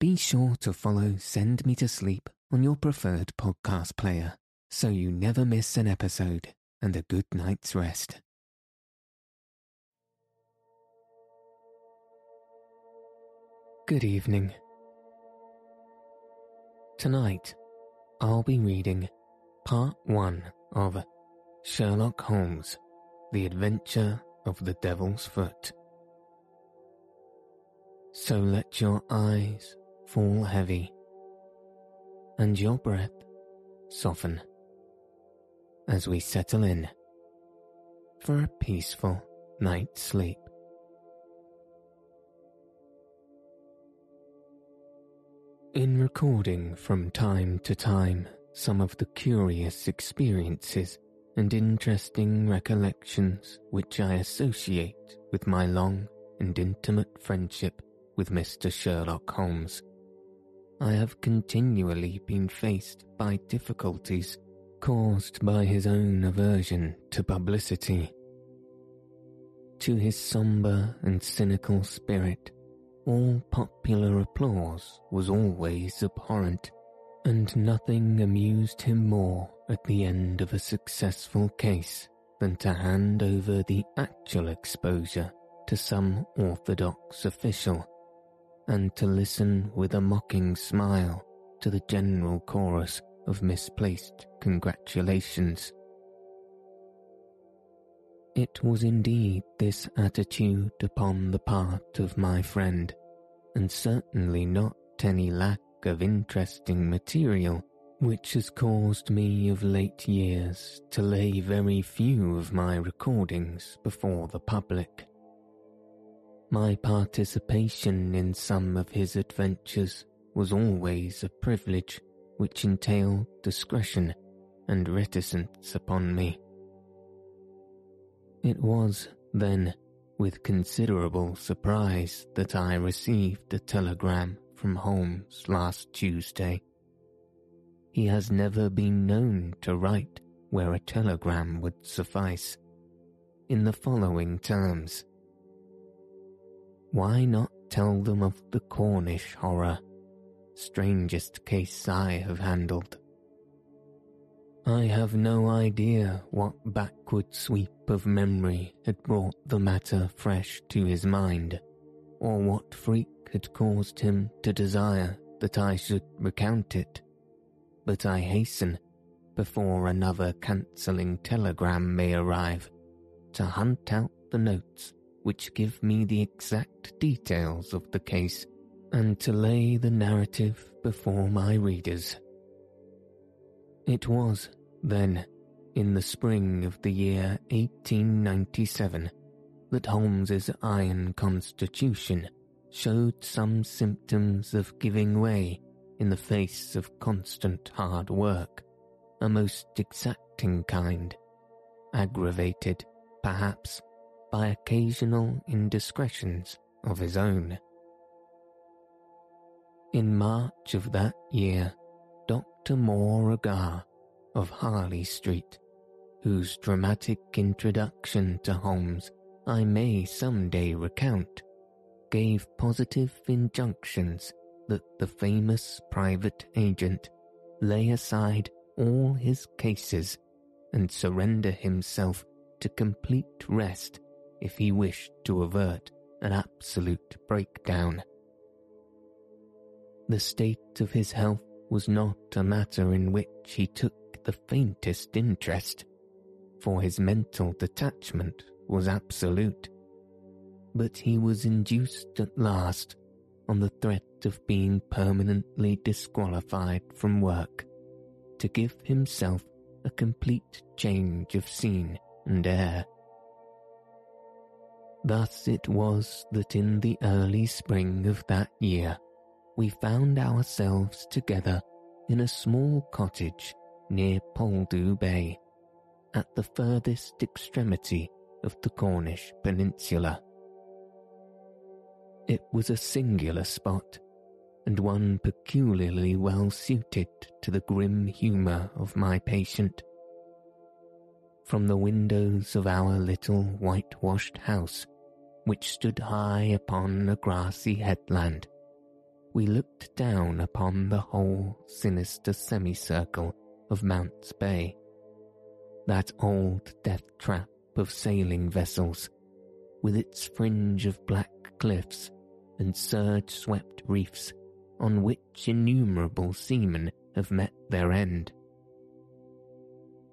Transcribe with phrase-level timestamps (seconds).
[0.00, 4.34] be sure to follow Send Me to Sleep on your preferred podcast player
[4.70, 8.22] so you never miss an episode and a good night's rest.
[13.86, 14.54] Good evening.
[16.96, 17.54] Tonight,
[18.22, 19.06] I'll be reading
[19.66, 20.42] part one
[20.72, 20.96] of
[21.64, 22.78] Sherlock Holmes
[23.34, 25.72] The Adventure of the Devil's Foot.
[28.12, 29.76] So let your eyes
[30.12, 30.92] fall heavy
[32.38, 33.12] and your breath
[33.88, 34.40] soften
[35.86, 36.88] as we settle in
[38.20, 39.22] for a peaceful
[39.60, 40.36] night's sleep.
[45.74, 50.98] In recording from time to time some of the curious experiences
[51.36, 54.96] and interesting recollections which I associate
[55.30, 56.08] with my long
[56.40, 57.80] and intimate friendship
[58.16, 58.72] with Mr.
[58.72, 59.82] Sherlock Holmes,
[60.82, 64.38] I have continually been faced by difficulties
[64.80, 68.10] caused by his own aversion to publicity.
[69.80, 72.50] To his sombre and cynical spirit,
[73.04, 76.70] all popular applause was always abhorrent,
[77.26, 82.08] and nothing amused him more at the end of a successful case
[82.40, 85.30] than to hand over the actual exposure
[85.66, 87.86] to some orthodox official,
[88.70, 91.26] and to listen with a mocking smile
[91.60, 95.72] to the general chorus of misplaced congratulations.
[98.36, 102.94] It was indeed this attitude upon the part of my friend,
[103.56, 107.64] and certainly not any lack of interesting material,
[107.98, 114.28] which has caused me of late years to lay very few of my recordings before
[114.28, 115.06] the public.
[116.52, 122.00] My participation in some of his adventures was always a privilege
[122.38, 124.12] which entailed discretion
[124.66, 126.40] and reticence upon me.
[128.42, 129.74] It was, then,
[130.18, 136.62] with considerable surprise that I received a telegram from Holmes last Tuesday.
[137.92, 142.56] He has never been known to write where a telegram would suffice,
[143.48, 145.04] in the following terms.
[146.92, 149.78] Why not tell them of the Cornish horror,
[150.54, 152.98] strangest case I have handled?
[154.66, 160.84] I have no idea what backward sweep of memory had brought the matter fresh to
[160.84, 161.60] his mind,
[162.18, 167.02] or what freak had caused him to desire that I should recount it.
[167.86, 168.78] But I hasten,
[169.36, 172.68] before another cancelling telegram may arrive,
[173.34, 174.92] to hunt out the notes
[175.22, 178.46] which give me the exact details of the case
[178.92, 182.16] and to lay the narrative before my readers.
[183.86, 184.48] It was,
[184.82, 185.24] then,
[185.74, 189.10] in the spring of the year 1897,
[189.70, 192.28] that Holmes's iron constitution
[192.70, 195.60] showed some symptoms of giving way
[195.98, 198.62] in the face of constant hard work,
[199.20, 201.14] a most exacting kind,
[201.94, 202.84] aggravated,
[203.22, 203.80] perhaps,
[204.30, 207.58] by occasional indiscretions of his own.
[209.92, 211.72] In March of that year,
[212.28, 212.76] Dr.
[212.76, 213.84] Moore Agar
[214.34, 215.58] of Harley Street,
[216.22, 219.10] whose dramatic introduction to Holmes
[219.46, 221.42] I may some day recount,
[222.10, 224.32] gave positive injunctions
[224.68, 227.10] that the famous private agent
[227.60, 230.18] lay aside all his cases
[230.72, 232.24] and surrender himself
[232.60, 234.00] to complete rest
[234.40, 235.90] if he wished to avert
[236.22, 238.02] an absolute breakdown.
[240.08, 241.40] The state of his health
[241.70, 245.84] was not a matter in which he took the faintest interest,
[246.60, 249.68] for his mental detachment was absolute.
[250.74, 252.96] But he was induced at last,
[253.48, 257.64] on the threat of being permanently disqualified from work,
[258.38, 259.44] to give himself
[259.84, 262.84] a complete change of scene and air.
[265.04, 268.98] Thus it was that in the early spring of that year
[269.56, 271.60] we found ourselves together
[272.08, 273.54] in a small cottage
[273.88, 275.38] near Poldhu Bay,
[276.14, 278.10] at the furthest extremity
[278.44, 280.20] of the Cornish peninsula.
[282.28, 283.98] It was a singular spot,
[284.66, 287.08] and one peculiarly well suited
[287.42, 289.82] to the grim humour of my patient.
[291.50, 294.86] From the windows of our little whitewashed house,
[295.46, 298.46] which stood high upon a grassy headland,
[299.34, 303.34] we looked down upon the whole sinister semicircle
[303.68, 304.76] of Mounts Bay,
[305.88, 309.10] that old death trap of sailing vessels,
[309.82, 312.12] with its fringe of black cliffs
[312.60, 314.32] and surge swept reefs
[314.78, 318.30] on which innumerable seamen have met their end.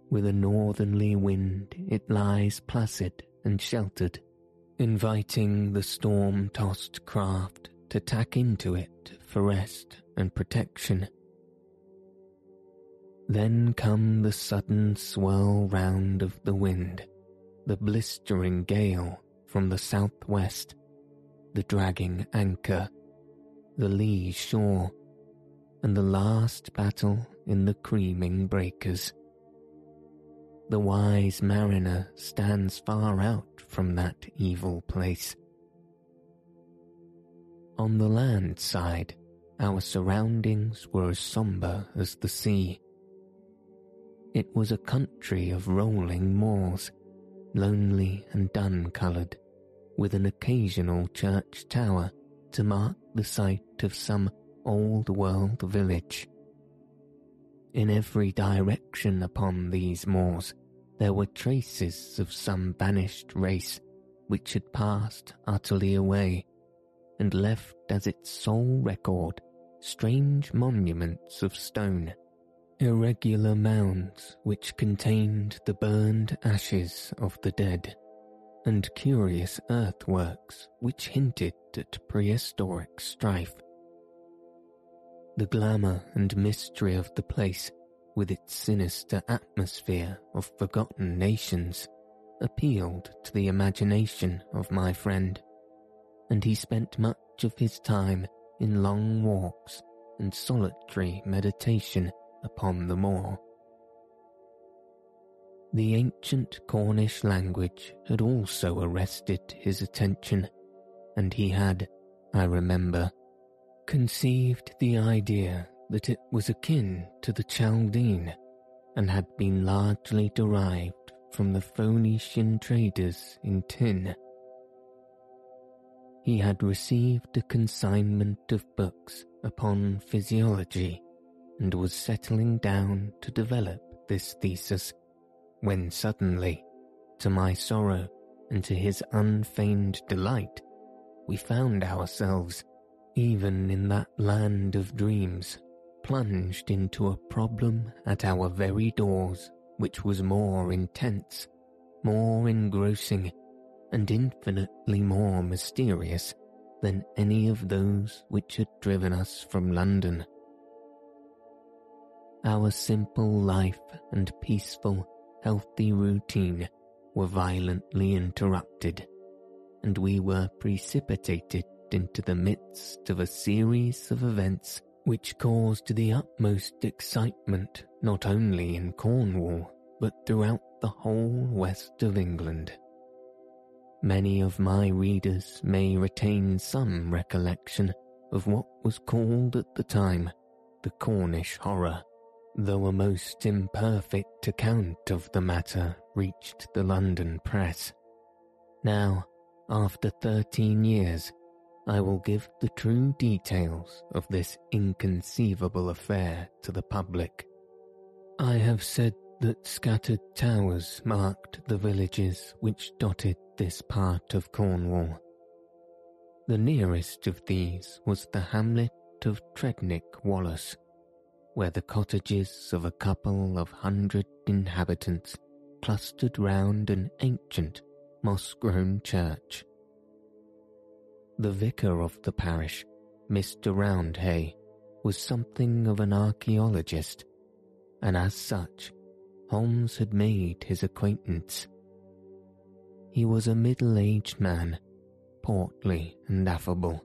[0.09, 4.19] With a northerly wind, it lies placid and sheltered,
[4.79, 11.09] inviting the storm tossed craft to tack into it for rest and protection.
[13.27, 17.05] Then come the sudden swirl round of the wind,
[17.65, 20.75] the blistering gale from the southwest,
[21.53, 22.87] the dragging anchor,
[23.77, 24.89] the lee shore,
[25.83, 29.11] and the last battle in the creaming breakers.
[30.69, 35.35] The wise mariner stands far out from that evil place.
[37.77, 39.15] On the land side,
[39.59, 42.81] our surroundings were as sombre as the sea.
[44.33, 46.91] It was a country of rolling moors,
[47.55, 49.37] lonely and dun-coloured,
[49.97, 52.11] with an occasional church tower
[52.51, 54.29] to mark the site of some
[54.65, 56.27] old world village.
[57.73, 60.53] In every direction upon these moors
[60.97, 63.79] there were traces of some vanished race
[64.27, 66.45] which had passed utterly away
[67.19, 69.41] and left as its sole record
[69.79, 72.13] strange monuments of stone,
[72.79, 77.95] irregular mounds which contained the burned ashes of the dead,
[78.65, 83.53] and curious earthworks which hinted at prehistoric strife.
[85.37, 87.69] The glamour and mystery of the place,
[88.15, 91.87] with its sinister atmosphere of forgotten nations,
[92.41, 95.39] appealed to the imagination of my friend,
[96.31, 98.25] and he spent much of his time
[98.59, 99.83] in long walks
[100.17, 102.11] and solitary meditation
[102.43, 103.39] upon the moor.
[105.73, 110.49] The ancient Cornish language had also arrested his attention,
[111.15, 111.87] and he had,
[112.33, 113.11] I remember,
[113.87, 118.33] conceived the idea that it was akin to the Chaldean
[118.97, 120.93] and had been largely derived
[121.31, 124.13] from the Phoenician traders in tin.
[126.23, 131.01] He had received a consignment of books upon physiology
[131.59, 134.93] and was settling down to develop this thesis
[135.61, 136.63] when suddenly,
[137.19, 138.07] to my sorrow
[138.51, 140.61] and to his unfeigned delight,
[141.27, 142.63] we found ourselves,
[143.17, 145.57] even in that land of dreams,
[146.03, 151.47] plunged into a problem at our very doors which was more intense,
[152.03, 153.31] more engrossing,
[153.91, 156.35] and infinitely more mysterious
[156.83, 160.23] than any of those which had driven us from London.
[162.45, 163.79] Our simple life
[164.11, 165.07] and peaceful,
[165.43, 166.69] healthy routine
[167.15, 169.07] were violently interrupted,
[169.81, 171.63] and we were precipitated
[171.93, 178.75] into the midst of a series of events which caused the utmost excitement not only
[178.75, 182.71] in Cornwall, but throughout the whole west of England.
[184.03, 187.93] Many of my readers may retain some recollection
[188.31, 190.29] of what was called at the time
[190.83, 192.03] the Cornish horror,
[192.55, 197.93] though a most imperfect account of the matter reached the London press.
[198.83, 199.25] Now,
[199.69, 201.31] after thirteen years,
[201.87, 207.47] I will give the true details of this inconceivable affair to the public.
[208.39, 215.17] I have said that scattered towers marked the villages which dotted this part of Cornwall.
[216.47, 218.91] The nearest of these was the hamlet
[219.25, 220.75] of Tredannick Wollas,
[221.53, 225.37] where the cottages of a couple of hundred inhabitants
[225.81, 227.81] clustered round an ancient
[228.23, 229.63] moss-grown church.
[231.39, 232.85] The vicar of the parish,
[233.29, 233.75] Mr.
[233.75, 234.55] Roundhay,
[235.03, 237.25] was something of an archaeologist,
[238.01, 238.91] and as such,
[239.49, 241.67] Holmes had made his acquaintance
[243.17, 244.77] he was a middle-aged man,
[245.41, 247.03] portly and affable,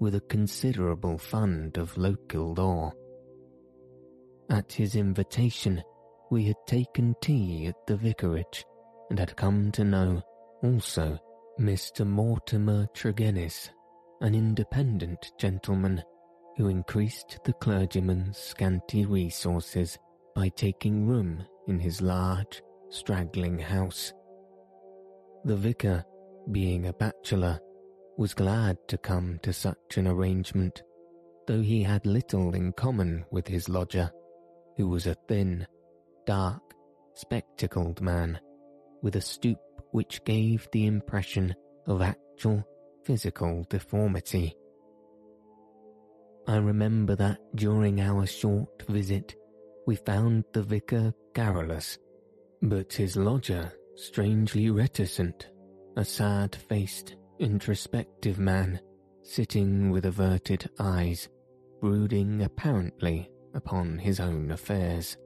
[0.00, 2.90] with a considerable fund of local lore.
[4.48, 5.82] At his invitation,
[6.30, 8.64] we had taken tea at the vicarage
[9.10, 10.22] and had come to know,
[10.62, 11.18] also,
[11.62, 12.04] Mr.
[12.04, 13.70] Mortimer Tregennis,
[14.20, 16.02] an independent gentleman
[16.56, 19.96] who increased the clergyman's scanty resources
[20.34, 24.12] by taking room in his large, straggling house
[25.44, 26.04] the vicar,
[26.50, 27.58] being a bachelor,
[28.16, 30.82] was glad to come to such an arrangement,
[31.46, 34.10] though he had little in common with his lodger,
[34.76, 35.66] who was a thin,
[36.26, 36.62] dark,
[37.14, 38.38] spectacled man
[39.02, 39.58] with a stoop
[39.92, 41.54] which gave the impression
[41.86, 42.64] of actual
[43.04, 44.54] physical deformity.
[46.46, 49.36] I remember that during our short visit
[49.86, 51.98] we found the vicar garrulous,
[52.60, 55.48] but his lodger strangely reticent,
[55.96, 58.80] a sad-faced, introspective man,
[59.22, 61.28] sitting with averted eyes,
[61.80, 65.16] brooding apparently upon his own affairs.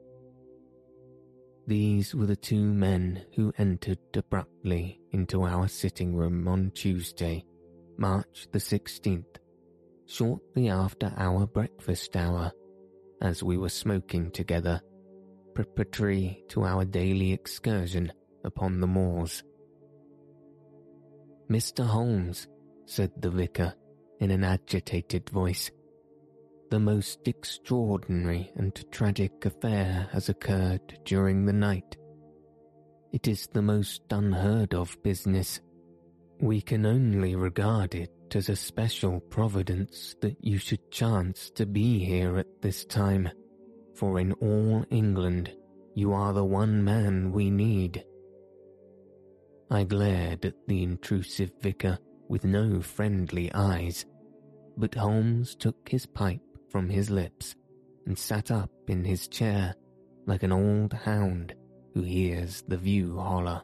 [1.67, 7.43] These were the two men who entered abruptly into our sitting room on Tuesday,
[7.97, 9.35] March the 16th,
[10.05, 12.53] shortly after our breakfast hour,
[13.21, 14.79] as we were smoking together,
[15.53, 18.13] preparatory to our daily excursion
[18.45, 19.43] upon the moors.
[21.49, 21.85] Mr.
[21.85, 22.47] Holmes,
[22.85, 23.73] said the vicar
[24.21, 25.69] in an agitated voice,
[26.69, 31.95] the most extraordinary and tragic affair has occurred during the night.
[33.13, 35.61] It is the most unheard of business.
[36.39, 42.03] We can only regard it as a special providence that you should chance to be
[42.03, 43.29] here at this time,
[43.95, 45.53] for in all England
[45.95, 48.03] you are the one man we need.
[49.71, 51.97] I glared at the intrusive vicar
[52.29, 54.05] with no friendly eyes,
[54.77, 56.41] but Holmes took his pipe
[56.77, 57.55] from his lips
[58.05, 59.73] and sat up in his chair
[60.27, 61.55] like an old hound
[61.95, 63.63] who hears the view holler.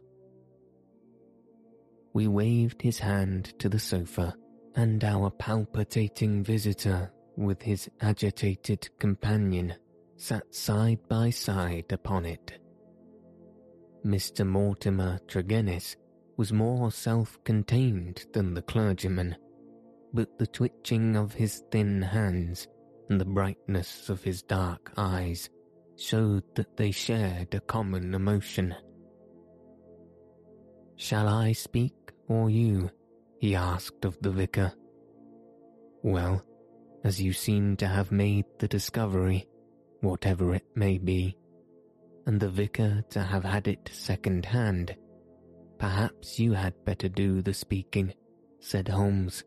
[2.14, 4.34] We waved his hand to the sofa,
[4.76, 9.76] and our palpitating visitor, with his agitated companion,
[10.18, 12.60] sat side by side upon it.
[14.04, 14.44] Mr.
[14.44, 15.98] Mortimer Tregennis
[16.38, 19.36] was more self-contained than the clergyman,
[20.16, 22.68] but the twitching of his thin hands
[23.10, 25.50] and the brightness of his dark eyes
[25.98, 28.76] showed that they shared a common emotion.
[30.96, 31.94] Shall I speak
[32.28, 32.90] or you?
[33.40, 34.74] he asked of the vicar.
[36.02, 36.44] Well,
[37.04, 39.48] as you seem to have made the discovery,
[40.02, 41.38] whatever it may be,
[42.26, 44.96] and the vicar to have had it second hand,
[45.78, 48.14] perhaps you had better do the speaking,
[48.60, 49.44] said Holmes.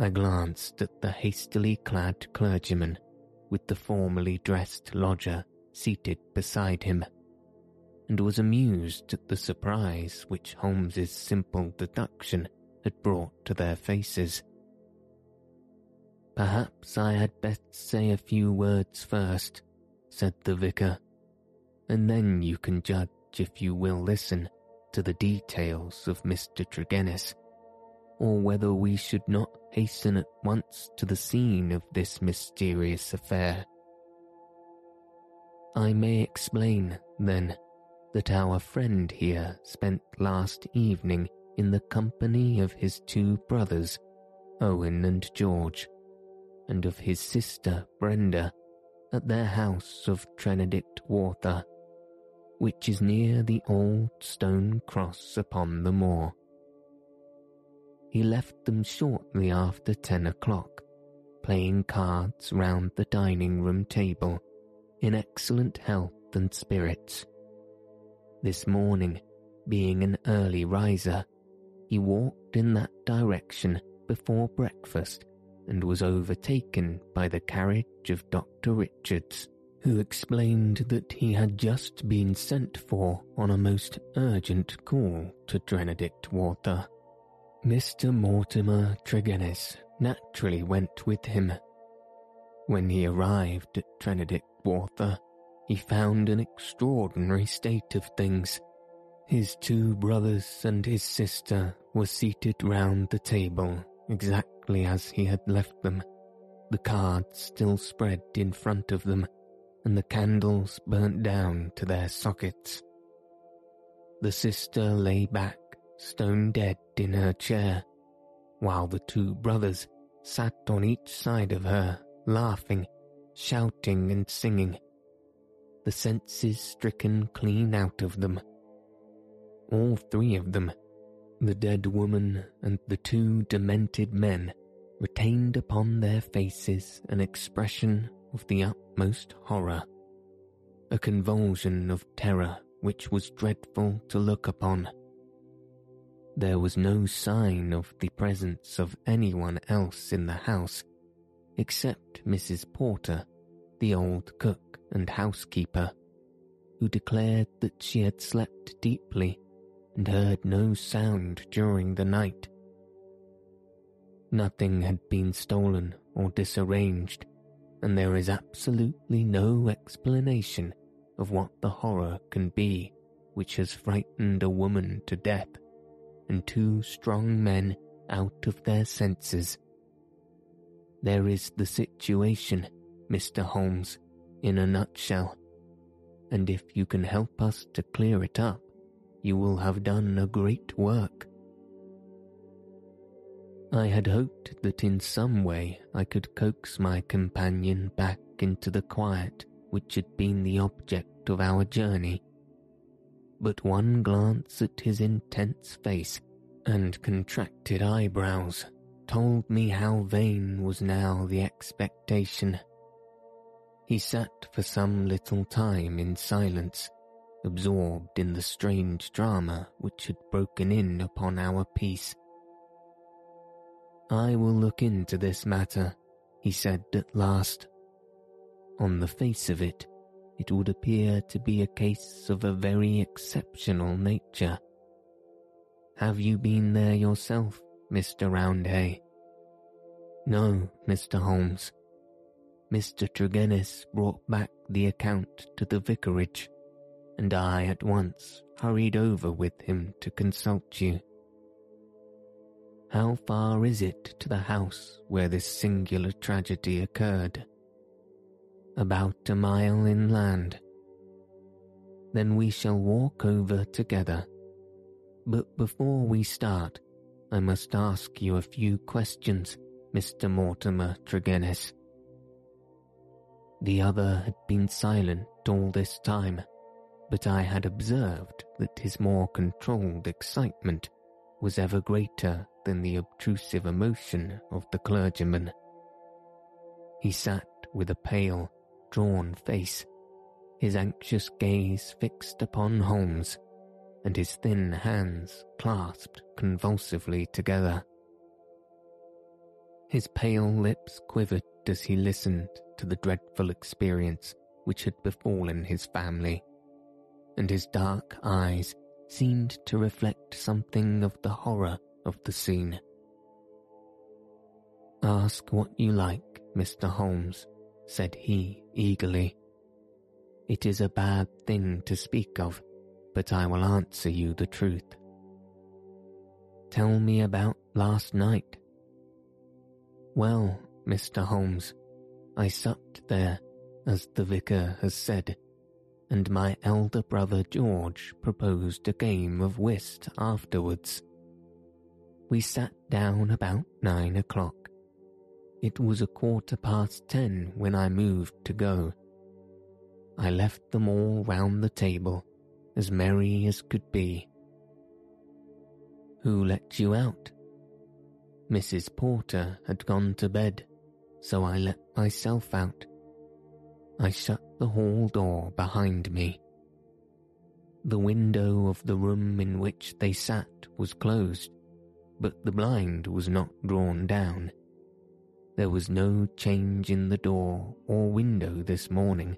[0.00, 2.98] I glanced at the hastily clad clergyman
[3.50, 7.04] with the formally dressed lodger seated beside him,
[8.08, 12.48] and was amused at the surprise which Holmes's simple deduction
[12.82, 14.42] had brought to their faces.
[16.34, 19.60] Perhaps I had best say a few words first,
[20.08, 20.98] said the vicar,
[21.90, 24.48] and then you can judge if you will listen
[24.94, 26.64] to the details of Mr.
[26.64, 27.34] Tregennis
[28.20, 33.64] or whether we should not hasten at once to the scene of this mysterious affair.
[35.74, 37.56] I may explain, then,
[38.12, 43.98] that our friend here spent last evening in the company of his two brothers,
[44.60, 45.88] Owen and George,
[46.68, 48.52] and of his sister Brenda,
[49.14, 51.64] at their house of Tredannick Wartha,
[52.58, 56.34] which is near the old stone cross upon the moor
[58.10, 60.82] he left them shortly after ten o'clock,
[61.42, 64.38] playing cards round the dining room table
[65.00, 67.24] in excellent health and spirits.
[68.42, 69.20] This morning,
[69.68, 71.24] being an early riser,
[71.88, 75.24] he walked in that direction before breakfast
[75.68, 78.72] and was overtaken by the carriage of Dr.
[78.72, 79.48] Richards,
[79.82, 85.60] who explained that he had just been sent for on a most urgent call to
[85.60, 86.86] Tredannick Wartha.
[87.64, 88.10] Mr.
[88.10, 91.52] Mortimer Tregennis naturally went with him.
[92.66, 95.18] When he arrived at Tredannick Wartha,
[95.68, 98.60] he found an extraordinary state of things.
[99.26, 105.40] His two brothers and his sister were seated round the table exactly as he had
[105.46, 106.02] left them,
[106.70, 109.26] the cards still spread in front of them,
[109.84, 112.82] and the candles burnt down to their sockets.
[114.22, 115.58] The sister lay back
[116.00, 117.84] stone dead in her chair,
[118.60, 119.86] while the two brothers
[120.22, 122.86] sat on each side of her, laughing,
[123.34, 124.78] shouting and singing,
[125.84, 128.40] the senses stricken clean out of them.
[129.72, 130.72] All three of them,
[131.40, 134.52] the dead woman and the two demented men,
[135.00, 139.82] retained upon their faces an expression of the utmost horror,
[140.90, 144.88] a convulsion of terror which was dreadful to look upon.
[146.36, 150.84] There was no sign of the presence of anyone else in the house,
[151.58, 152.64] except Mrs.
[152.72, 153.24] Porter,
[153.80, 155.90] the old cook and housekeeper,
[156.78, 159.38] who declared that she had slept deeply
[159.96, 162.48] and heard no sound during the night.
[164.30, 167.26] Nothing had been stolen or disarranged,
[167.82, 170.72] and there is absolutely no explanation
[171.18, 172.92] of what the horror can be
[173.34, 175.48] which has frightened a woman to death
[176.30, 177.76] and two strong men
[178.08, 179.58] out of their senses.
[181.02, 182.68] There is the situation,
[183.10, 183.42] Mr.
[183.42, 183.98] Holmes,
[184.42, 185.36] in a nutshell,
[186.30, 188.60] and if you can help us to clear it up,
[189.22, 191.26] you will have done a great work.
[193.72, 198.82] I had hoped that in some way I could coax my companion back into the
[198.82, 202.22] quiet which had been the object of our journey.
[203.40, 206.20] But one glance at his intense face
[206.66, 208.66] and contracted eyebrows
[209.06, 212.60] told me how vain was now the expectation.
[213.86, 216.88] He sat for some little time in silence,
[217.44, 222.14] absorbed in the strange drama which had broken in upon our peace.
[224.10, 225.94] I will look into this matter,
[226.40, 227.68] he said at last.
[228.78, 229.86] On the face of it,
[230.40, 234.58] it would appear to be a case of a very exceptional nature.
[235.98, 237.60] Have you been there yourself,
[237.92, 238.30] Mr.
[238.30, 239.00] Roundhay?
[240.26, 241.20] No, Mr.
[241.20, 241.72] Holmes.
[242.72, 243.06] Mr.
[243.06, 246.48] Tregennis brought back the account to the vicarage,
[247.18, 251.00] and I at once hurried over with him to consult you.
[252.88, 257.44] How far is it to the house where this singular tragedy occurred?
[258.80, 260.58] About a mile inland.
[262.14, 264.24] Then we shall walk over together.
[265.26, 266.80] But before we start,
[267.30, 269.58] I must ask you a few questions,
[269.94, 270.30] Mr.
[270.30, 271.74] Mortimer Tregennis.
[273.60, 276.40] The other had been silent all this time,
[277.10, 280.88] but I had observed that his more controlled excitement
[281.42, 285.52] was ever greater than the obtrusive emotion of the clergyman.
[287.02, 288.50] He sat with a pale,
[288.90, 289.86] drawn face,
[290.58, 293.38] his anxious gaze fixed upon Holmes,
[294.04, 297.84] and his thin hands clasped convulsively together.
[299.88, 302.48] His pale lips quivered as he listened
[302.78, 306.42] to the dreadful experience which had befallen his family,
[307.36, 308.74] and his dark eyes
[309.08, 312.80] seemed to reflect something of the horror of the scene.
[315.02, 316.88] Ask what you like, Mr.
[316.88, 317.46] Holmes,
[317.90, 319.36] said he eagerly.
[320.48, 322.62] It is a bad thing to speak of,
[323.16, 324.94] but I will answer you the truth.
[326.70, 328.56] Tell me about last night.
[330.14, 331.24] Well, Mr.
[331.24, 331.74] Holmes,
[332.36, 333.40] I supped there,
[333.88, 335.36] as the vicar has said,
[336.10, 341.02] and my elder brother George proposed a game of whist afterwards.
[342.28, 344.59] We sat down about nine o'clock.
[345.62, 348.92] It was a quarter past ten when I moved to go.
[350.16, 352.24] I left them all round the table,
[352.76, 354.26] as merry as could be.
[356.22, 357.30] Who let you out?
[358.50, 358.94] Mrs.
[358.96, 360.64] Porter had gone to bed,
[361.20, 362.86] so I let myself out.
[363.98, 366.40] I shut the hall door behind me.
[367.84, 371.50] The window of the room in which they sat was closed,
[372.18, 374.52] but the blind was not drawn down.
[375.60, 379.36] There was no change in the door or window this morning,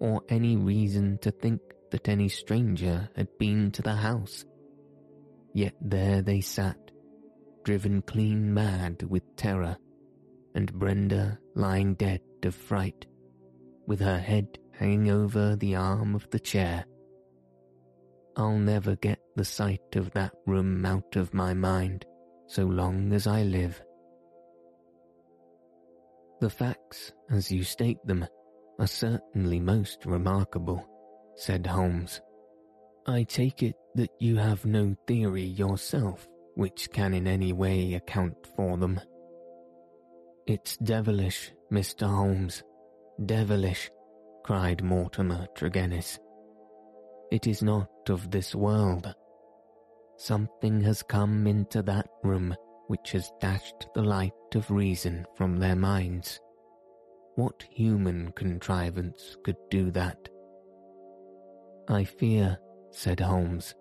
[0.00, 1.60] or any reason to think
[1.92, 4.44] that any stranger had been to the house.
[5.52, 6.90] Yet there they sat,
[7.62, 9.76] driven clean mad with terror,
[10.56, 13.06] and Brenda lying dead of fright,
[13.86, 16.84] with her head hanging over the arm of the chair.
[18.36, 22.04] I'll never get the sight of that room out of my mind
[22.48, 23.80] so long as I live.
[26.44, 28.26] The facts, as you state them,
[28.78, 30.86] are certainly most remarkable
[31.36, 32.20] said Holmes.
[33.06, 38.36] I take it that you have no theory yourself which can in any way account
[38.56, 39.00] for them.
[40.46, 42.06] It's devilish, Mr.
[42.06, 42.62] Holmes,
[43.24, 43.90] devilish,
[44.44, 46.18] cried Mortimer Tregennis.
[47.32, 49.14] It is not of this world.
[50.18, 52.54] Something has come into that room
[52.86, 56.40] which has dashed the light of reason from their minds.
[57.36, 60.28] What human contrivance could do that?
[61.88, 62.58] I fear,
[62.90, 63.74] said Holmes,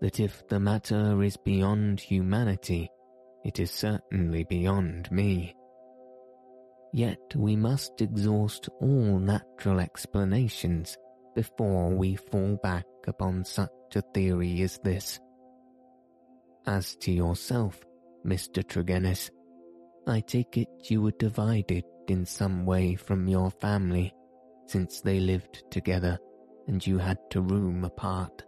[0.00, 2.90] that if the matter is beyond humanity,
[3.44, 5.54] it is certainly beyond me.
[6.92, 10.96] Yet we must exhaust all natural explanations
[11.34, 15.20] before we fall back upon such a theory as this.
[16.66, 17.78] As to yourself,
[18.28, 18.62] Mr.
[18.62, 19.30] Tregennis,
[20.06, 24.12] I take it you were divided in some way from your family
[24.66, 26.18] since they lived together
[26.66, 28.44] and you had to room apart.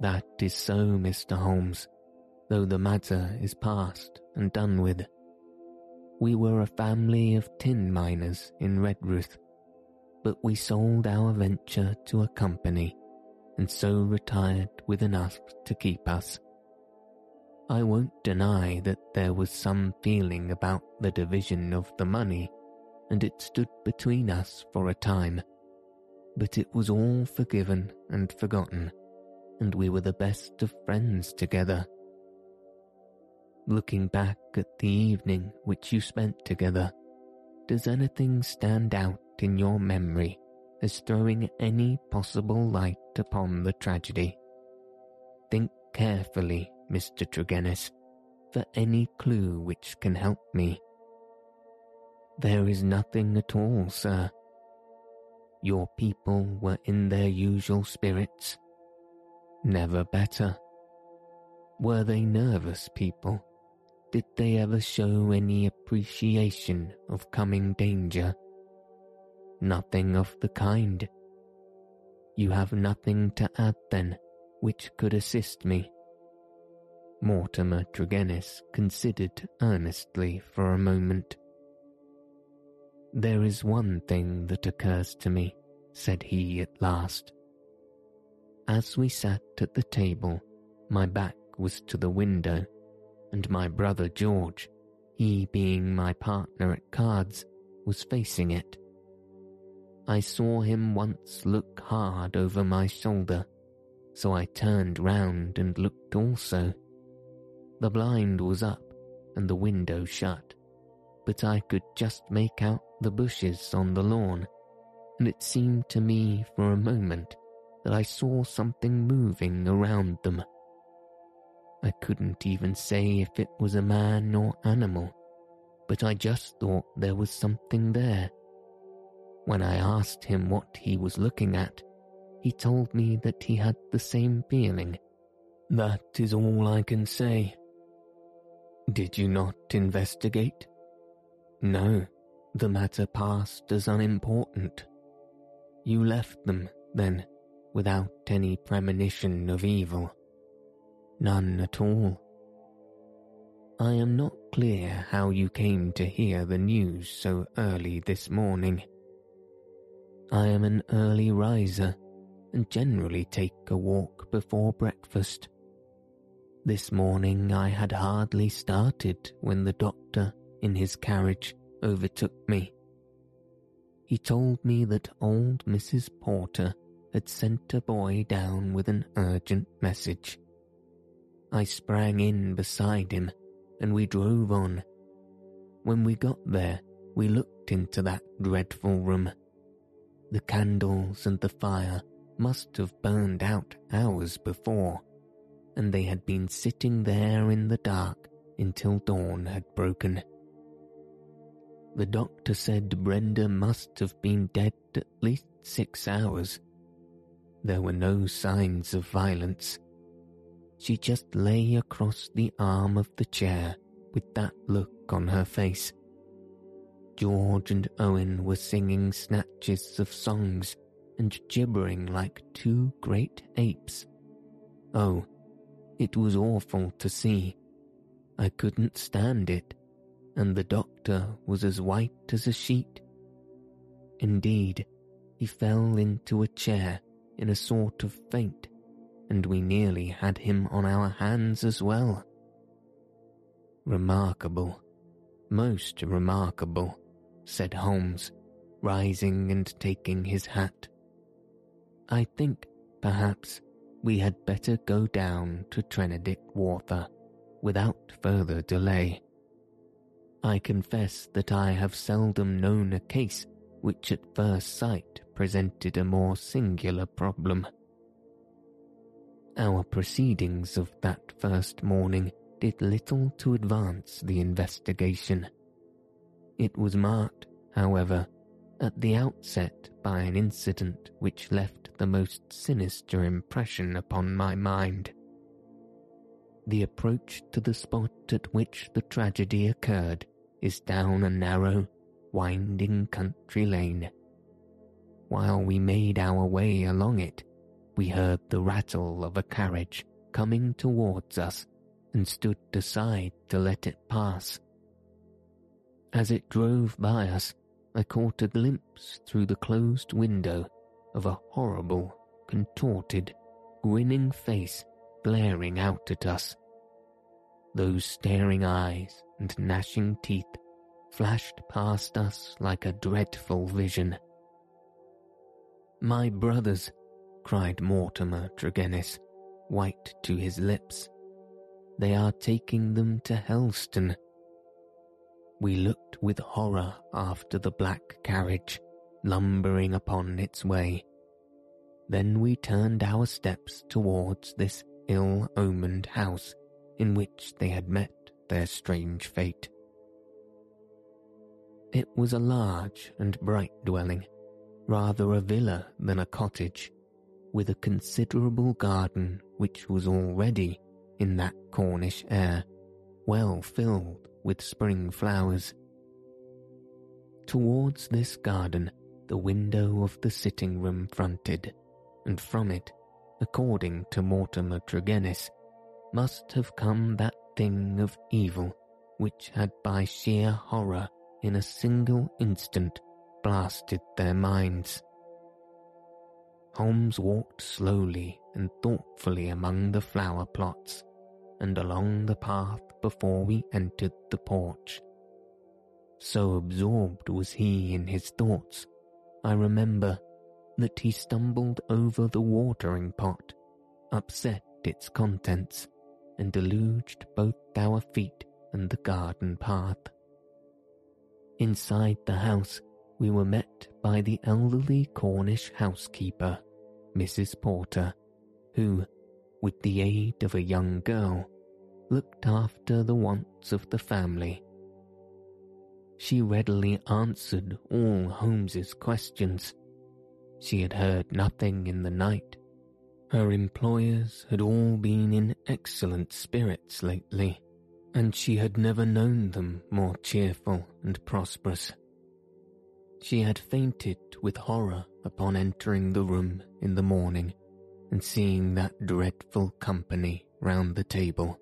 [0.00, 1.34] That is so, Mr.
[1.34, 1.88] Holmes,
[2.50, 5.06] though the matter is past and done with.
[6.20, 9.38] We were a family of tin miners in Redruth,
[10.22, 12.94] but we sold our venture to a company
[13.56, 16.38] and so retired with enough to keep us.
[17.70, 22.50] I won't deny that there was some feeling about the division of the money,
[23.10, 25.40] and it stood between us for a time.
[26.36, 28.90] But it was all forgiven and forgotten,
[29.60, 31.86] and we were the best of friends together.
[33.66, 36.90] Looking back at the evening which you spent together,
[37.68, 40.38] does anything stand out in your memory
[40.82, 44.36] as throwing any possible light upon the tragedy?
[45.50, 47.26] Think carefully Mr.
[47.26, 47.90] Tregennis,
[48.52, 50.78] for any clue which can help me.
[52.38, 54.30] There is nothing at all, sir.
[55.62, 58.58] Your people were in their usual spirits.
[59.64, 60.56] Never better.
[61.78, 63.44] Were they nervous people?
[64.10, 68.34] Did they ever show any appreciation of coming danger?
[69.60, 71.08] Nothing of the kind.
[72.36, 74.18] You have nothing to add then
[74.60, 75.91] which could assist me.
[77.24, 81.36] Mortimer Tregennis considered earnestly for a moment.
[83.12, 85.54] There is one thing that occurs to me,
[85.92, 87.32] said he at last.
[88.66, 90.40] As we sat at the table,
[90.90, 92.64] my back was to the window,
[93.30, 94.68] and my brother George,
[95.14, 97.44] he being my partner at cards,
[97.86, 98.76] was facing it.
[100.08, 103.44] I saw him once look hard over my shoulder,
[104.12, 106.74] so I turned round and looked also.
[107.82, 108.80] The blind was up
[109.34, 110.54] and the window shut,
[111.26, 114.46] but I could just make out the bushes on the lawn,
[115.18, 117.34] and it seemed to me for a moment
[117.84, 120.44] that I saw something moving around them.
[121.82, 125.12] I couldn't even say if it was a man or animal,
[125.88, 128.30] but I just thought there was something there.
[129.46, 131.82] When I asked him what he was looking at,
[132.42, 135.00] he told me that he had the same feeling.
[135.70, 137.56] That is all I can say.
[138.90, 140.66] Did you not investigate?
[141.60, 142.04] No,
[142.54, 144.84] the matter passed as unimportant.
[145.84, 147.24] You left them, then,
[147.74, 150.14] without any premonition of evil.
[151.20, 152.20] None at all.
[153.78, 158.82] I am not clear how you came to hear the news so early this morning.
[160.30, 161.94] I am an early riser
[162.52, 165.48] and generally take a walk before breakfast.
[166.64, 172.72] This morning I had hardly started when the doctor, in his carriage, overtook me.
[174.06, 176.08] He told me that old Mrs.
[176.20, 176.72] Porter
[177.12, 180.38] had sent a boy down with an urgent message.
[181.50, 183.32] I sprang in beside him
[183.80, 184.84] and we drove on.
[185.82, 186.78] When we got there,
[187.16, 189.32] we looked into that dreadful room.
[190.30, 192.02] The candles and the fire
[192.38, 195.00] must have burned out hours before
[195.76, 200.22] and they had been sitting there in the dark until dawn had broken.
[201.94, 206.60] The doctor said Brenda must have been dead at least six hours.
[207.64, 209.78] There were no signs of violence.
[210.78, 213.76] She just lay across the arm of the chair
[214.14, 215.92] with that look on her face.
[217.16, 220.76] George and Owen were singing snatches of songs
[221.18, 224.06] and gibbering like two great apes.
[224.94, 225.24] Oh,
[226.02, 227.56] it was awful to see.
[228.38, 229.74] I couldn't stand it,
[230.36, 233.00] and the doctor was as white as a sheet.
[234.18, 234.84] Indeed,
[235.36, 237.00] he fell into a chair
[237.38, 238.68] in a sort of faint,
[239.30, 242.24] and we nearly had him on our hands as well.
[243.84, 244.82] Remarkable,
[245.50, 246.98] most remarkable,
[247.44, 248.32] said Holmes,
[248.80, 250.88] rising and taking his hat.
[252.08, 252.66] I think,
[253.00, 253.60] perhaps,
[254.02, 257.08] we had better go down to Tredannick Wartha
[257.62, 259.22] without further delay.
[260.42, 263.46] I confess that I have seldom known a case
[263.80, 267.66] which at first sight presented a more singular problem.
[269.56, 275.48] Our proceedings of that first morning did little to advance the investigation.
[276.58, 278.26] It was marked, however,
[278.82, 285.12] at the outset by an incident which left the most sinister impression upon my mind.
[286.66, 290.26] The approach to the spot at which the tragedy occurred
[290.60, 291.86] is down a narrow,
[292.32, 294.10] winding country lane.
[295.28, 297.44] While we made our way along it,
[297.96, 301.66] we heard the rattle of a carriage coming towards us
[302.14, 304.58] and stood aside to let it pass.
[306.12, 307.54] As it drove by us,
[307.94, 310.66] I caught a glimpse through the closed window
[311.14, 312.16] of a horrible,
[312.48, 313.34] contorted,
[313.82, 314.84] grinning face
[315.24, 316.56] glaring out at us.
[317.74, 320.44] Those staring eyes and gnashing teeth
[321.12, 324.18] flashed past us like a dreadful vision.
[326.00, 326.90] My brothers,
[327.44, 329.18] cried Mortimer Tregennis,
[329.68, 331.08] white to his lips.
[331.98, 334.16] They are taking them to Helston.
[335.62, 338.80] We looked with horror after the black carriage
[339.22, 341.04] lumbering upon its way.
[342.08, 346.52] Then we turned our steps towards this ill omened house
[346.98, 348.10] in which they had met
[348.48, 349.68] their strange fate.
[351.92, 354.26] It was a large and bright dwelling,
[354.88, 356.90] rather a villa than a cottage,
[357.52, 360.80] with a considerable garden which was already,
[361.20, 362.64] in that Cornish air,
[363.28, 365.74] well filled with spring flowers.
[367.46, 368.90] Towards this garden
[369.28, 371.74] the window of the sitting room fronted,
[372.26, 372.92] and from it,
[373.40, 375.48] according to Mortimer Tregennis,
[376.12, 378.76] must have come that thing of evil
[379.18, 381.08] which had by sheer horror
[381.42, 383.00] in a single instant
[383.42, 385.02] blasted their minds.
[386.74, 391.04] Holmes walked slowly and thoughtfully among the flower plots
[391.62, 395.00] and along the path before we entered the porch.
[396.18, 398.86] So absorbed was he in his thoughts
[399.44, 400.18] I remember
[400.78, 403.54] that he stumbled over the watering pot,
[404.12, 405.88] upset its contents,
[406.38, 409.98] and deluged both our feet and the garden path.
[411.58, 412.80] Inside the house,
[413.18, 416.58] we were met by the elderly Cornish housekeeper,
[417.16, 417.60] Mrs.
[417.60, 418.14] Porter,
[418.74, 419.04] who,
[419.60, 421.48] with the aid of a young girl,
[422.12, 424.62] looked after the wants of the family
[426.22, 429.74] she readily answered all Holmes's questions.
[430.60, 432.54] She had heard nothing in the night.
[433.32, 437.60] Her employers had all been in excellent spirits lately,
[438.14, 441.90] and she had never known them more cheerful and prosperous.
[443.20, 447.52] She had fainted with horror upon entering the room in the morning
[448.12, 451.58] and seeing that dreadful company round the table.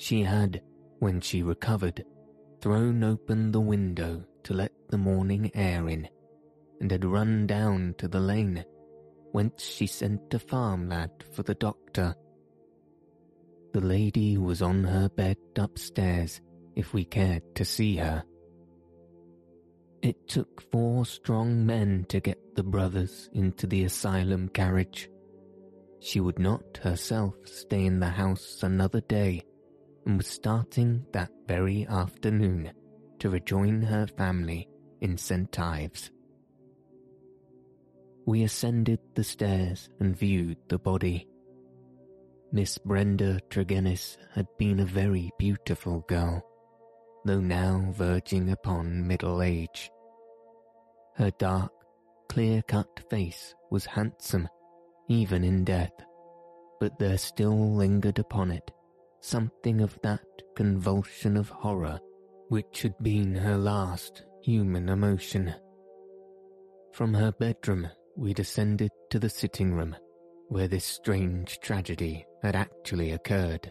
[0.00, 0.62] She had,
[0.98, 2.02] when she recovered,
[2.62, 6.08] thrown open the window to let the morning air in,
[6.80, 8.64] and had run down to the lane,
[9.32, 12.14] whence she sent a farm lad for the doctor.
[13.74, 16.40] The lady was on her bed upstairs
[16.74, 18.24] if we cared to see her.
[20.00, 25.10] It took four strong men to get the brothers into the asylum carriage.
[26.00, 29.44] She would not herself stay in the house another day
[30.10, 32.72] and was starting that very afternoon
[33.20, 34.68] to rejoin her family
[35.00, 35.56] in St.
[35.56, 36.10] Ives.
[38.26, 41.28] We ascended the stairs and viewed the body.
[42.50, 46.42] Miss Brenda Tregennis had been a very beautiful girl,
[47.24, 49.92] though now verging upon middle age.
[51.14, 51.70] Her dark,
[52.28, 54.48] clear-cut face was handsome,
[55.08, 55.94] even in death,
[56.80, 58.72] but there still lingered upon it
[59.20, 60.24] something of that
[60.56, 62.00] convulsion of horror
[62.48, 65.54] which had been her last human emotion.
[66.92, 69.94] From her bedroom, we descended to the sitting room
[70.48, 73.70] where this strange tragedy had actually occurred.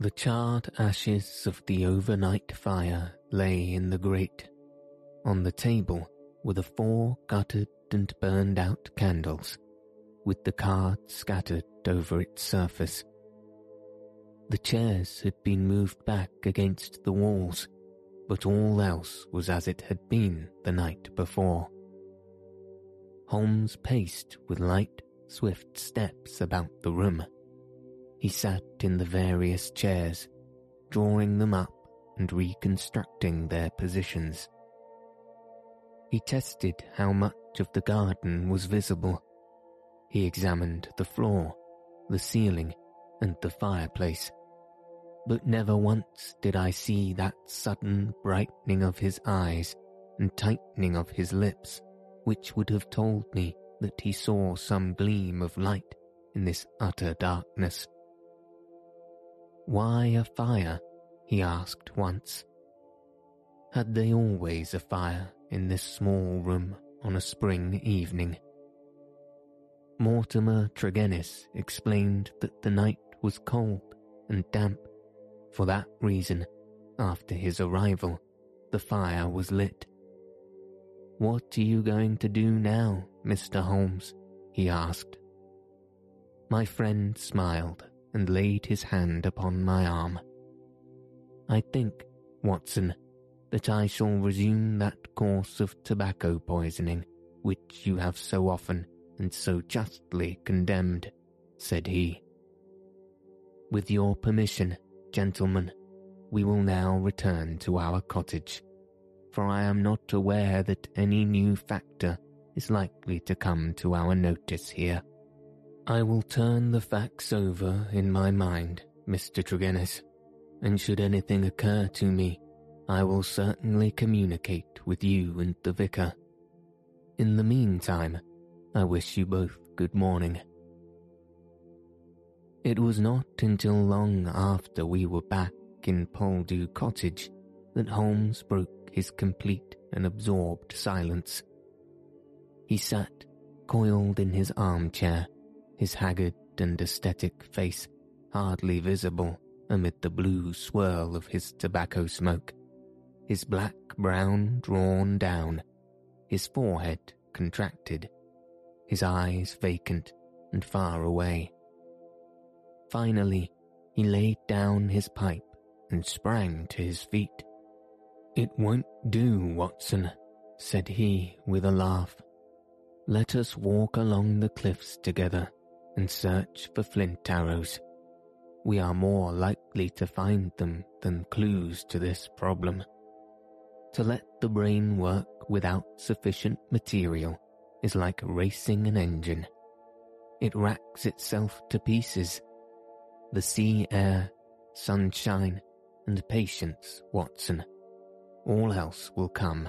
[0.00, 4.48] The charred ashes of the overnight fire lay in the grate.
[5.24, 6.10] On the table
[6.42, 9.58] were the four guttered and burned out candles,
[10.24, 13.04] with the cards scattered over its surface.
[14.48, 17.66] The chairs had been moved back against the walls,
[18.28, 21.68] but all else was as it had been the night before.
[23.26, 27.24] Holmes paced with light, swift steps about the room.
[28.20, 30.28] He sat in the various chairs,
[30.90, 31.74] drawing them up
[32.16, 34.48] and reconstructing their positions.
[36.10, 39.20] He tested how much of the garden was visible.
[40.08, 41.52] He examined the floor,
[42.08, 42.72] the ceiling,
[43.20, 44.30] and the fireplace.
[45.26, 49.74] But never once did I see that sudden brightening of his eyes
[50.18, 51.80] and tightening of his lips,
[52.24, 55.94] which would have told me that he saw some gleam of light
[56.34, 57.86] in this utter darkness.
[59.66, 60.78] Why a fire?
[61.26, 62.44] he asked once.
[63.72, 68.36] Had they always a fire in this small room on a spring evening?
[69.98, 73.80] Mortimer Tregennis explained that the night was cold
[74.28, 74.78] and damp.
[75.56, 76.44] For that reason,
[76.98, 78.20] after his arrival,
[78.72, 79.86] the fire was lit.
[81.16, 83.62] What are you going to do now, Mr.
[83.62, 84.12] Holmes?
[84.52, 85.16] he asked.
[86.50, 90.20] My friend smiled and laid his hand upon my arm.
[91.48, 92.04] I think,
[92.42, 92.94] Watson,
[93.50, 97.06] that I shall resume that course of tobacco poisoning
[97.40, 98.84] which you have so often
[99.18, 101.10] and so justly condemned,
[101.56, 102.22] said he.
[103.70, 104.76] With your permission,
[105.16, 105.72] gentlemen,
[106.30, 108.62] we will now return to our cottage,
[109.32, 112.18] for I am not aware that any new factor
[112.54, 115.00] is likely to come to our notice here.
[115.86, 119.42] I will turn the facts over in my mind, Mr.
[119.42, 120.02] Tregennis,
[120.60, 122.38] and should anything occur to me,
[122.86, 126.12] I will certainly communicate with you and the vicar.
[127.16, 128.20] In the meantime,
[128.74, 130.42] I wish you both good morning.
[132.66, 135.52] It was not until long after we were back
[135.84, 137.30] in Poldhu Cottage
[137.76, 141.44] that Holmes broke his complete and absorbed silence.
[142.66, 143.24] He sat,
[143.68, 145.28] coiled in his armchair,
[145.78, 147.86] his haggard and ascetic face
[148.32, 149.38] hardly visible
[149.70, 152.52] amid the blue swirl of his tobacco smoke,
[153.28, 155.62] his black brown drawn down,
[156.26, 158.08] his forehead contracted,
[158.88, 160.12] his eyes vacant
[160.52, 161.52] and far away.
[162.90, 163.50] Finally,
[163.92, 165.42] he laid down his pipe
[165.90, 167.30] and sprang to his feet.
[168.36, 170.10] It won't do, Watson,
[170.58, 172.14] said he with a laugh.
[173.08, 175.50] Let us walk along the cliffs together
[175.96, 177.80] and search for flint arrows.
[178.64, 182.84] We are more likely to find them than clues to this problem.
[183.94, 187.38] To let the brain work without sufficient material
[187.82, 189.46] is like racing an engine.
[190.40, 192.40] It racks itself to pieces.
[193.32, 194.30] The sea air,
[194.74, 195.60] sunshine,
[196.06, 197.64] and patience, Watson.
[198.46, 199.68] All else will come.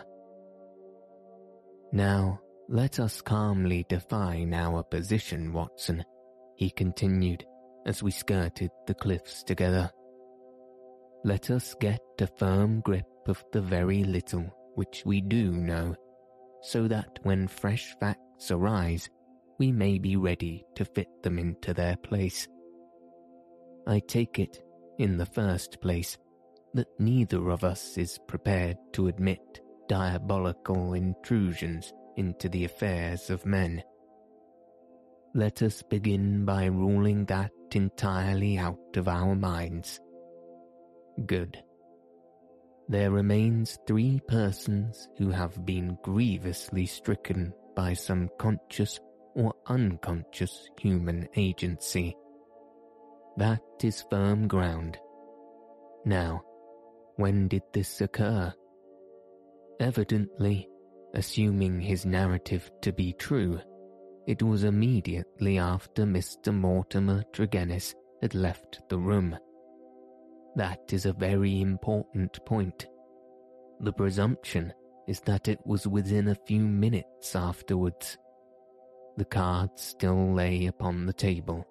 [1.91, 2.39] Now,
[2.69, 6.03] let us calmly define our position, Watson,
[6.55, 7.45] he continued
[7.85, 9.89] as we skirted the cliffs together.
[11.23, 15.95] Let us get a firm grip of the very little which we do know,
[16.61, 19.09] so that when fresh facts arise,
[19.57, 22.47] we may be ready to fit them into their place.
[23.87, 24.61] I take it,
[24.99, 26.17] in the first place,
[26.73, 33.81] that neither of us is prepared to admit diabolical intrusions into the affairs of men.
[35.33, 40.01] Let us begin by ruling that entirely out of our minds.
[41.25, 41.63] Good.
[42.89, 48.99] There remains three persons who have been grievously stricken by some conscious
[49.35, 52.15] or unconscious human agency.
[53.37, 54.97] That is firm ground.
[56.05, 56.41] Now,
[57.17, 58.51] when did this occur?
[59.79, 60.67] Evidently,
[61.13, 63.59] assuming his narrative to be true,
[64.25, 66.51] it was immediately after Mr.
[66.51, 69.37] Mortimer Tregennis had left the room.
[70.55, 72.87] That is a very important point.
[73.81, 74.73] The presumption
[75.07, 78.17] is that it was within a few minutes afterwards.
[79.17, 81.65] The cards still lay upon the table.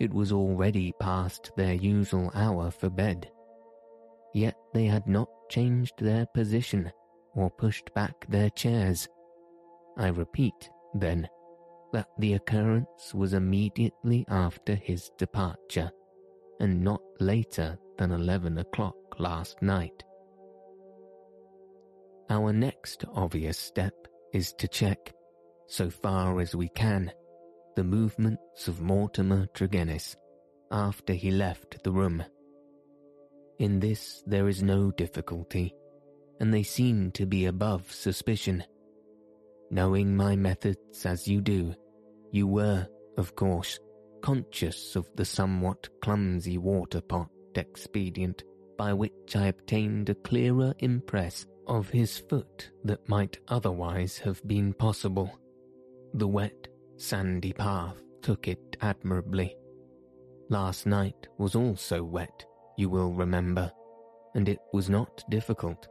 [0.00, 3.30] It was already past their usual hour for bed.
[4.32, 6.90] Yet they had not changed their position
[7.34, 9.06] or pushed back their chairs.
[9.98, 11.28] I repeat, then,
[11.92, 15.90] that the occurrence was immediately after his departure,
[16.60, 20.02] and not later than eleven o'clock last night.
[22.30, 23.92] Our next obvious step
[24.32, 25.12] is to check,
[25.66, 27.12] so far as we can,
[27.80, 30.14] the movements of Mortimer Tregennis
[30.70, 32.22] after he left the room.
[33.58, 35.74] In this there is no difficulty,
[36.40, 38.62] and they seem to be above suspicion.
[39.70, 41.74] Knowing my methods as you do,
[42.30, 43.78] you were, of course,
[44.20, 48.44] conscious of the somewhat clumsy water pot expedient
[48.76, 54.74] by which I obtained a clearer impress of his foot that might otherwise have been
[54.74, 55.32] possible.
[56.12, 56.59] The wet,
[57.00, 59.56] sandy path took it admirably.
[60.50, 62.44] Last night was also wet,
[62.76, 63.72] you will remember,
[64.34, 65.88] and it was not difficult,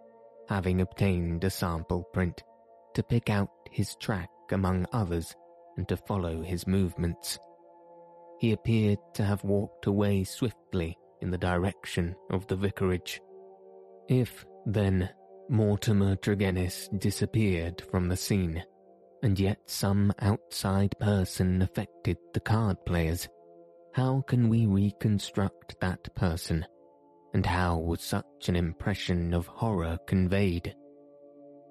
[0.47, 2.43] having obtained a sample print,
[2.93, 5.36] to pick out his track among others
[5.78, 7.39] and to follow his movements.
[8.39, 13.20] He appeared to have walked away swiftly in the direction of the vicarage.
[14.07, 15.10] If, then,
[15.49, 18.64] Mortimer Tregennis disappeared from the scene,
[19.24, 23.28] and yet some outside person affected the card players,
[23.93, 26.65] how can we reconstruct that person?
[27.34, 30.76] And how was such an impression of horror conveyed?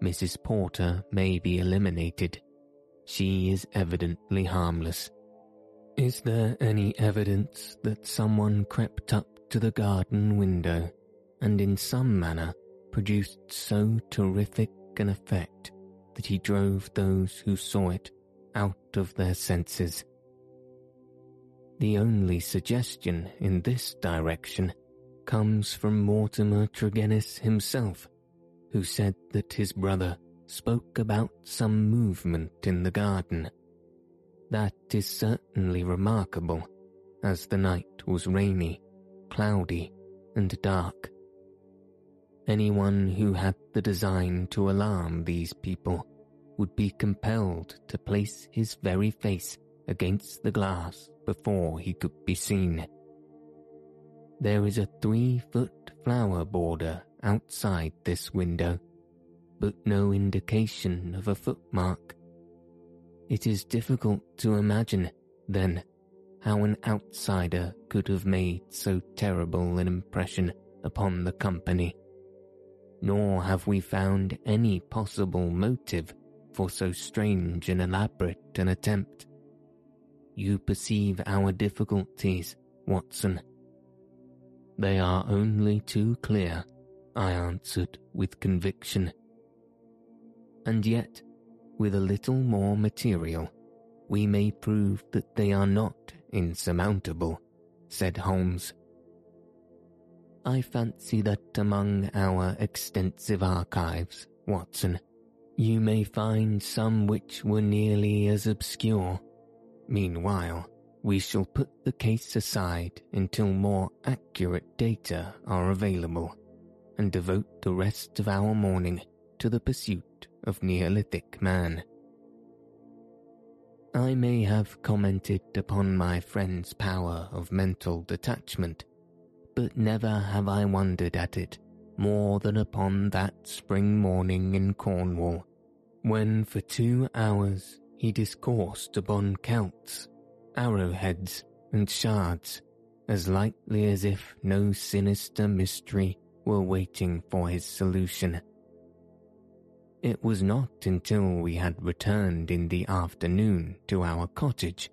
[0.02, 0.42] Mrs.
[0.42, 2.40] Porter may be eliminated.
[3.06, 5.10] She is evidently harmless.
[5.96, 10.90] Is there any evidence that someone crept up to the garden window
[11.40, 12.52] and in some manner
[12.92, 15.72] produced so terrific an effect
[16.18, 18.10] that he drove those who saw it
[18.56, 20.04] out of their senses?
[21.78, 24.72] The only suggestion in this direction
[25.26, 28.08] comes from Mortimer Tregennis himself,
[28.72, 33.48] who said that his brother spoke about some movement in the garden
[34.50, 36.66] that is certainly remarkable,
[37.22, 38.80] as the night was rainy,
[39.30, 39.92] cloudy,
[40.34, 41.10] and dark.
[42.48, 46.06] Anyone who had the design to alarm these people
[46.56, 52.34] would be compelled to place his very face against the glass before he could be
[52.34, 52.86] seen.
[54.40, 58.78] There is a three foot flower border outside this window,
[59.60, 62.14] but no indication of a footmark.
[63.28, 65.10] It is difficult to imagine,
[65.48, 65.82] then,
[66.40, 70.50] how an outsider could have made so terrible an impression
[70.82, 71.94] upon the company.
[73.00, 76.14] Nor have we found any possible motive
[76.52, 79.26] for so strange and elaborate an attempt.
[80.34, 83.40] You perceive our difficulties, Watson.
[84.78, 86.64] They are only too clear,
[87.16, 89.12] I answered with conviction.
[90.66, 91.22] And yet,
[91.78, 93.50] with a little more material,
[94.08, 97.40] we may prove that they are not insurmountable,
[97.88, 98.72] said Holmes.
[100.48, 104.98] I fancy that among our extensive archives, Watson,
[105.58, 109.20] you may find some which were nearly as obscure.
[109.88, 110.66] Meanwhile,
[111.02, 116.34] we shall put the case aside until more accurate data are available
[116.96, 119.02] and devote the rest of our morning
[119.40, 121.82] to the pursuit of Neolithic man.
[123.94, 128.86] I may have commented upon my friend's power of mental detachment,
[129.58, 131.58] but never have I wondered at it
[131.96, 135.44] more than upon that spring morning in Cornwall,
[136.02, 140.06] when for two hours he discoursed upon celts,
[140.56, 141.42] arrowheads,
[141.72, 142.62] and shards,
[143.08, 148.40] as lightly as if no sinister mystery were waiting for his solution.
[150.04, 154.88] It was not until we had returned in the afternoon to our cottage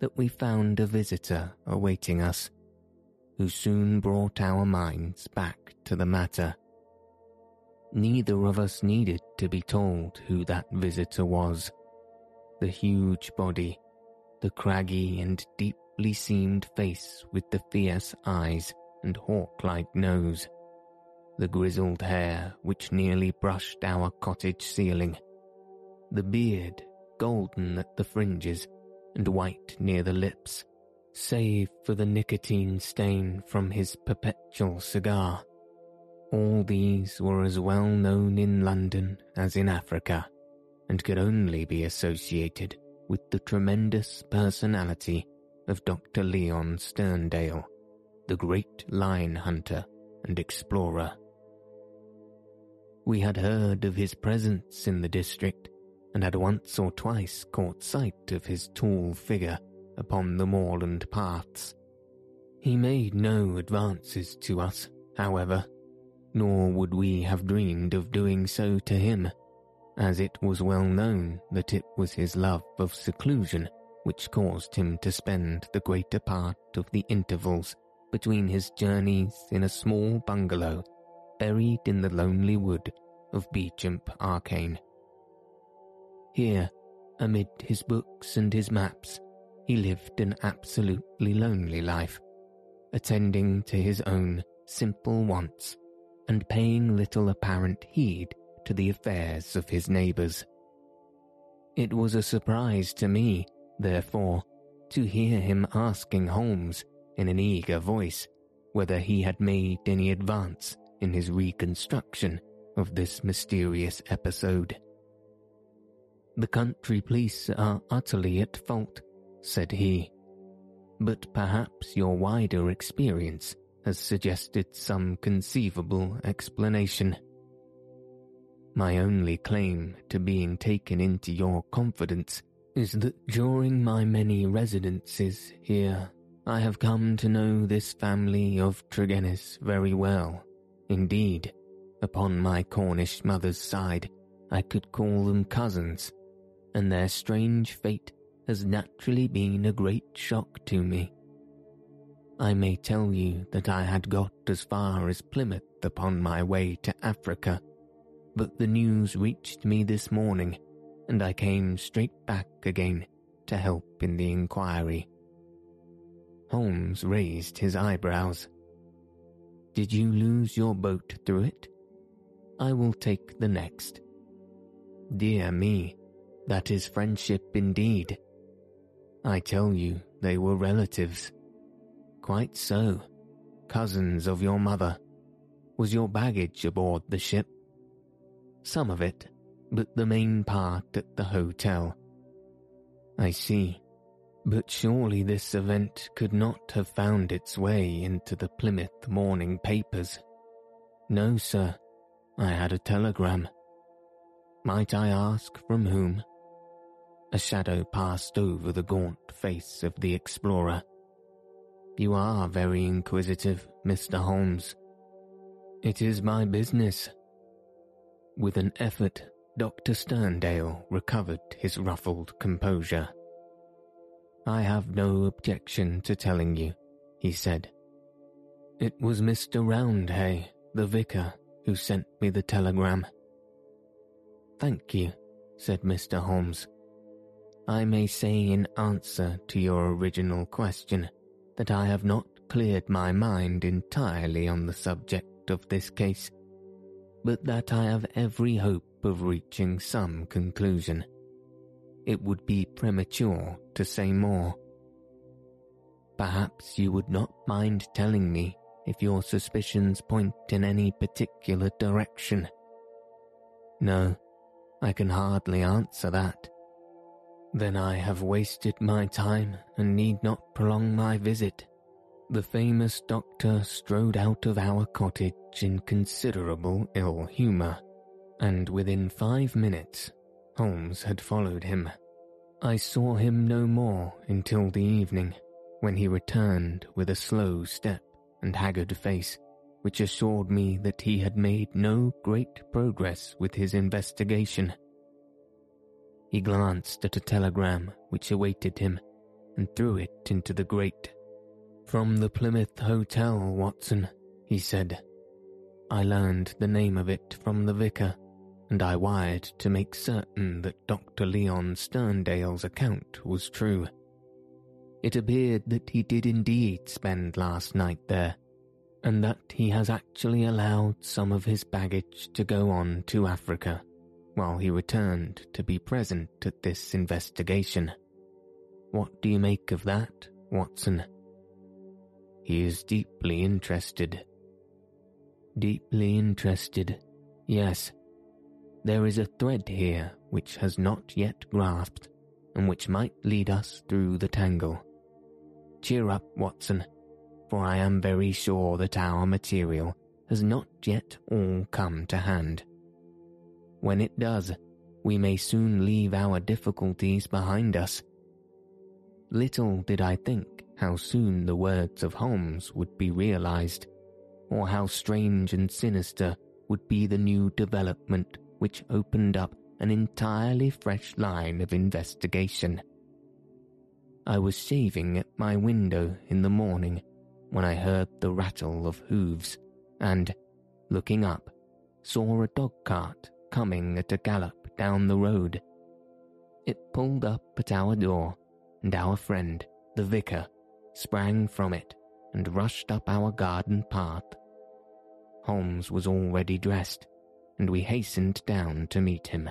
[0.00, 2.48] that we found a visitor awaiting us,
[3.36, 6.54] who soon brought our minds back to the matter.
[7.92, 11.70] Neither of us needed to be told who that visitor was.
[12.60, 13.78] The huge body,
[14.40, 18.72] the craggy and deeply seamed face with the fierce eyes
[19.02, 20.48] and hawk-like nose,
[21.38, 25.16] the grizzled hair which nearly brushed our cottage ceiling,
[26.10, 26.82] the beard
[27.18, 28.66] golden at the fringes
[29.14, 30.64] and white near the lips,
[31.16, 35.42] save for the nicotine stain from his perpetual cigar.
[36.30, 40.26] All these were as well known in London as in Africa,
[40.90, 42.76] and could only be associated
[43.08, 45.26] with the tremendous personality
[45.68, 46.22] of Dr.
[46.22, 47.64] Leon Sterndale,
[48.28, 49.86] the great lion hunter
[50.24, 51.12] and explorer.
[53.06, 55.70] We had heard of his presence in the district
[56.14, 59.58] and had once or twice caught sight of his tall figure
[59.96, 61.74] upon the moorland paths.
[62.60, 65.64] He made no advances to us, however,
[66.34, 69.30] nor would we have dreamed of doing so to him,
[69.96, 73.68] as it was well known that it was his love of seclusion
[74.06, 77.74] which caused him to spend the greater part of the intervals
[78.12, 80.84] between his journeys in a small bungalow
[81.40, 82.92] buried in the lonely wood
[83.32, 84.78] of Beauchamp Arriance.
[86.34, 86.70] Here,
[87.18, 89.18] amid his books and his maps,
[89.66, 92.20] he lived an absolutely lonely life,
[92.92, 95.76] attending to his own simple wants
[96.28, 98.28] and paying little apparent heed
[98.64, 100.44] to the affairs of his neighbours.
[101.76, 103.46] It was a surprise to me,
[103.78, 104.42] therefore,
[104.90, 106.84] to hear him asking Holmes
[107.16, 108.26] in an eager voice
[108.72, 112.40] whether he had made any advance in his reconstruction
[112.76, 114.76] of this mysterious episode.
[116.36, 119.00] The country police are utterly at fault,
[119.46, 120.10] said he,
[121.00, 127.16] but perhaps your wider experience has suggested some conceivable explanation.
[128.74, 132.42] My only claim to being taken into your confidence
[132.74, 136.10] is that during my many residences here,
[136.46, 140.42] I have come to know this family of Tregennis very well.
[140.88, 141.52] Indeed,
[142.02, 144.10] upon my Cornish mother's side,
[144.50, 146.12] I could call them cousins,
[146.74, 148.12] and their strange fate
[148.46, 151.12] has naturally been a great shock to me.
[152.38, 156.78] I may tell you that I had got as far as Plymouth upon my way
[156.82, 157.60] to Africa,
[158.36, 160.58] but the news reached me this morning,
[161.08, 163.06] and I came straight back again
[163.46, 165.08] to help in the inquiry.
[166.50, 168.48] Holmes raised his eyebrows.
[169.74, 171.68] Did you lose your boat through it?
[172.60, 174.00] I will take the next.
[175.16, 175.96] Dear me,
[176.46, 178.18] that is friendship indeed.
[179.26, 181.32] I tell you, they were relatives.
[182.22, 183.02] Quite so.
[183.68, 184.96] Cousins of your mother.
[185.76, 187.48] Was your baggage aboard the ship?
[188.62, 189.26] Some of it,
[189.72, 191.96] but the main part at the hotel.
[193.18, 193.82] I see.
[194.44, 200.20] But surely this event could not have found its way into the Plymouth morning papers.
[201.10, 201.74] No, sir.
[202.38, 203.48] I had a telegram.
[204.64, 206.22] Might I ask from whom?
[207.32, 210.82] A shadow passed over the gaunt face of the explorer.
[211.98, 214.18] You are very inquisitive, Mr.
[214.18, 214.74] Holmes.
[215.82, 217.08] It is my business.
[218.36, 219.22] With an effort,
[219.58, 219.92] Dr.
[219.92, 223.08] Sterndale recovered his ruffled composure.
[224.46, 226.74] I have no objection to telling you,
[227.18, 227.70] he said.
[228.78, 229.64] It was Mr.
[229.64, 231.32] Roundhay, the vicar,
[231.64, 233.06] who sent me the telegram.
[234.60, 235.12] Thank you,
[235.56, 236.18] said Mr.
[236.18, 236.68] Holmes.
[237.68, 241.08] I may say in answer to your original question
[241.56, 246.30] that I have not cleared my mind entirely on the subject of this case,
[247.24, 251.04] but that I have every hope of reaching some conclusion.
[252.06, 254.54] It would be premature to say more.
[256.16, 258.56] Perhaps you would not mind telling me
[258.86, 262.48] if your suspicions point in any particular direction.
[263.80, 264.14] No,
[264.80, 266.48] I can hardly answer that.
[267.56, 271.64] Then I have wasted my time and need not prolong my visit.
[272.28, 277.78] The famous doctor strode out of our cottage in considerable ill humour,
[278.40, 280.12] and within five minutes
[280.58, 281.88] Holmes had followed him.
[282.60, 285.34] I saw him no more until the evening,
[285.80, 288.02] when he returned with a slow step
[288.42, 289.38] and haggard face,
[289.80, 294.74] which assured me that he had made no great progress with his investigation.
[296.36, 299.00] He glanced at a telegram which awaited him
[299.56, 301.14] and threw it into the grate.
[301.86, 304.06] From the Plymouth Hotel, Watson,
[304.44, 305.00] he said.
[305.90, 308.16] I learned the name of it from the vicar,
[308.68, 311.24] and I wired to make certain that Dr.
[311.24, 313.88] Leon Sterndale's account was true.
[315.02, 318.36] It appeared that he did indeed spend last night there,
[319.04, 323.80] and that he has actually allowed some of his baggage to go on to Africa
[324.36, 327.90] while he returned to be present at this investigation.
[328.92, 331.02] What do you make of that, Watson?
[332.44, 334.24] He is deeply interested.
[335.58, 336.98] Deeply interested,
[337.46, 337.92] yes.
[338.84, 342.08] There is a thread here which has not yet grasped
[342.54, 344.80] and which might lead us through the tangle.
[345.80, 346.84] Cheer up, Watson,
[347.48, 349.96] for I am very sure that our material
[350.28, 352.64] has not yet all come to hand.
[353.86, 354.52] When it does,
[355.04, 358.02] we may soon leave our difficulties behind us.
[359.30, 363.86] Little did I think how soon the words of Holmes would be realized,
[364.50, 366.36] or how strange and sinister
[366.68, 372.82] would be the new development which opened up an entirely fresh line of investigation.
[374.26, 377.02] I was shaving at my window in the morning
[377.50, 379.58] when I heard the rattle of hooves
[380.00, 380.34] and,
[380.90, 381.50] looking up,
[382.02, 385.62] saw a dog cart coming at a gallop down the road.
[386.66, 388.36] It pulled up at our door,
[388.82, 390.46] and our friend, the vicar,
[390.92, 391.94] sprang from it
[392.34, 394.24] and rushed up our garden path.
[395.44, 397.06] Holmes was already dressed,
[397.58, 399.48] and we hastened down to meet him.